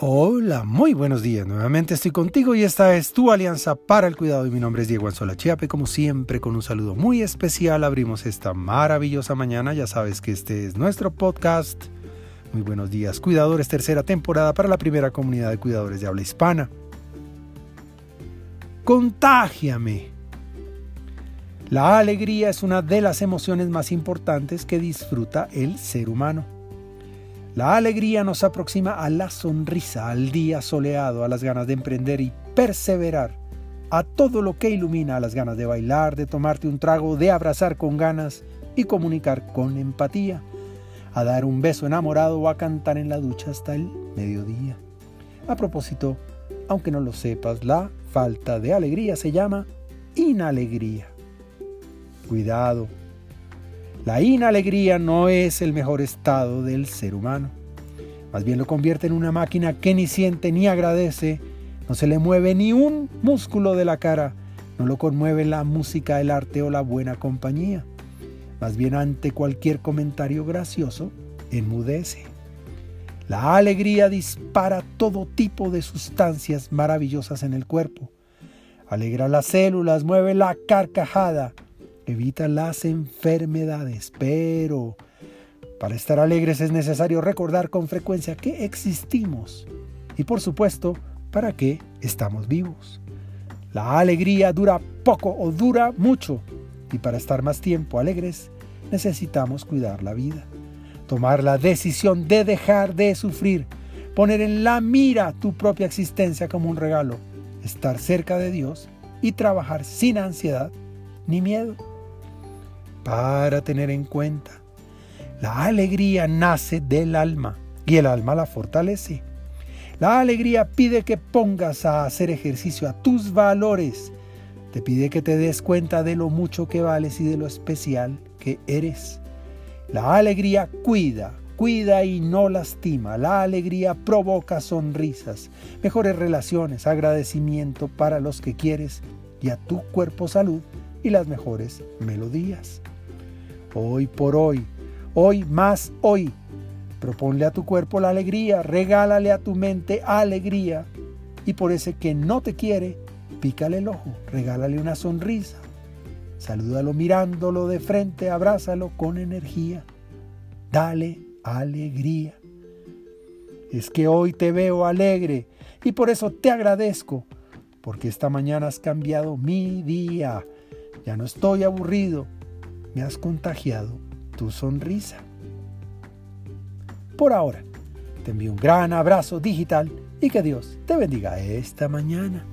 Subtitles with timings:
[0.00, 1.44] Hola, muy buenos días.
[1.44, 4.46] Nuevamente estoy contigo y esta es tu alianza para el cuidado.
[4.46, 5.66] Y mi nombre es Diego Anzola Chiape.
[5.66, 9.74] Como siempre, con un saludo muy especial, abrimos esta maravillosa mañana.
[9.74, 11.86] Ya sabes que este es nuestro podcast.
[12.52, 13.66] Muy buenos días, cuidadores.
[13.66, 16.70] Tercera temporada para la primera comunidad de cuidadores de habla hispana.
[18.84, 20.10] Contágiame.
[21.70, 26.57] La alegría es una de las emociones más importantes que disfruta el ser humano.
[27.58, 32.20] La alegría nos aproxima a la sonrisa, al día soleado, a las ganas de emprender
[32.20, 33.36] y perseverar,
[33.90, 37.32] a todo lo que ilumina, a las ganas de bailar, de tomarte un trago, de
[37.32, 38.44] abrazar con ganas
[38.76, 40.40] y comunicar con empatía,
[41.12, 44.76] a dar un beso enamorado o a cantar en la ducha hasta el mediodía.
[45.48, 46.16] A propósito,
[46.68, 49.66] aunque no lo sepas, la falta de alegría se llama
[50.14, 51.08] inalegría.
[52.28, 52.86] Cuidado,
[54.04, 57.50] la inalegría no es el mejor estado del ser humano.
[58.32, 61.40] Más bien lo convierte en una máquina que ni siente ni agradece,
[61.88, 64.34] no se le mueve ni un músculo de la cara,
[64.78, 67.84] no lo conmueve la música, el arte o la buena compañía.
[68.60, 71.10] Más bien ante cualquier comentario gracioso,
[71.50, 72.24] enmudece.
[73.28, 78.10] La alegría dispara todo tipo de sustancias maravillosas en el cuerpo.
[78.88, 81.52] Alegra las células, mueve la carcajada,
[82.12, 84.96] evita las enfermedades, pero
[85.78, 89.66] para estar alegres es necesario recordar con frecuencia que existimos
[90.16, 90.94] y por supuesto
[91.30, 93.00] para qué estamos vivos.
[93.72, 96.40] La alegría dura poco o dura mucho
[96.90, 98.50] y para estar más tiempo alegres
[98.90, 100.46] necesitamos cuidar la vida,
[101.06, 103.66] tomar la decisión de dejar de sufrir,
[104.16, 107.18] poner en la mira tu propia existencia como un regalo,
[107.62, 108.88] estar cerca de Dios
[109.20, 110.72] y trabajar sin ansiedad
[111.26, 111.76] ni miedo
[113.08, 114.50] para tener en cuenta.
[115.40, 117.56] La alegría nace del alma
[117.86, 119.22] y el alma la fortalece.
[119.98, 124.12] La alegría pide que pongas a hacer ejercicio a tus valores.
[124.72, 128.18] Te pide que te des cuenta de lo mucho que vales y de lo especial
[128.38, 129.20] que eres.
[129.90, 133.16] La alegría cuida, cuida y no lastima.
[133.16, 135.50] La alegría provoca sonrisas,
[135.82, 139.00] mejores relaciones, agradecimiento para los que quieres
[139.40, 140.60] y a tu cuerpo salud
[141.02, 142.82] y las mejores melodías
[143.74, 144.64] hoy por hoy,
[145.14, 146.32] hoy más hoy.
[147.00, 150.86] Proponle a tu cuerpo la alegría, regálale a tu mente alegría.
[151.46, 152.98] Y por ese que no te quiere,
[153.40, 155.58] pícale el ojo, regálale una sonrisa.
[156.38, 159.84] Salúdalo mirándolo de frente, abrázalo con energía.
[160.70, 162.34] Dale alegría.
[163.70, 165.46] Es que hoy te veo alegre
[165.84, 167.24] y por eso te agradezco,
[167.80, 170.44] porque esta mañana has cambiado mi día.
[171.04, 172.26] Ya no estoy aburrido,
[173.02, 173.98] has contagiado
[174.36, 175.18] tu sonrisa.
[177.16, 177.64] Por ahora,
[178.24, 182.44] te envío un gran abrazo digital y que Dios te bendiga esta mañana.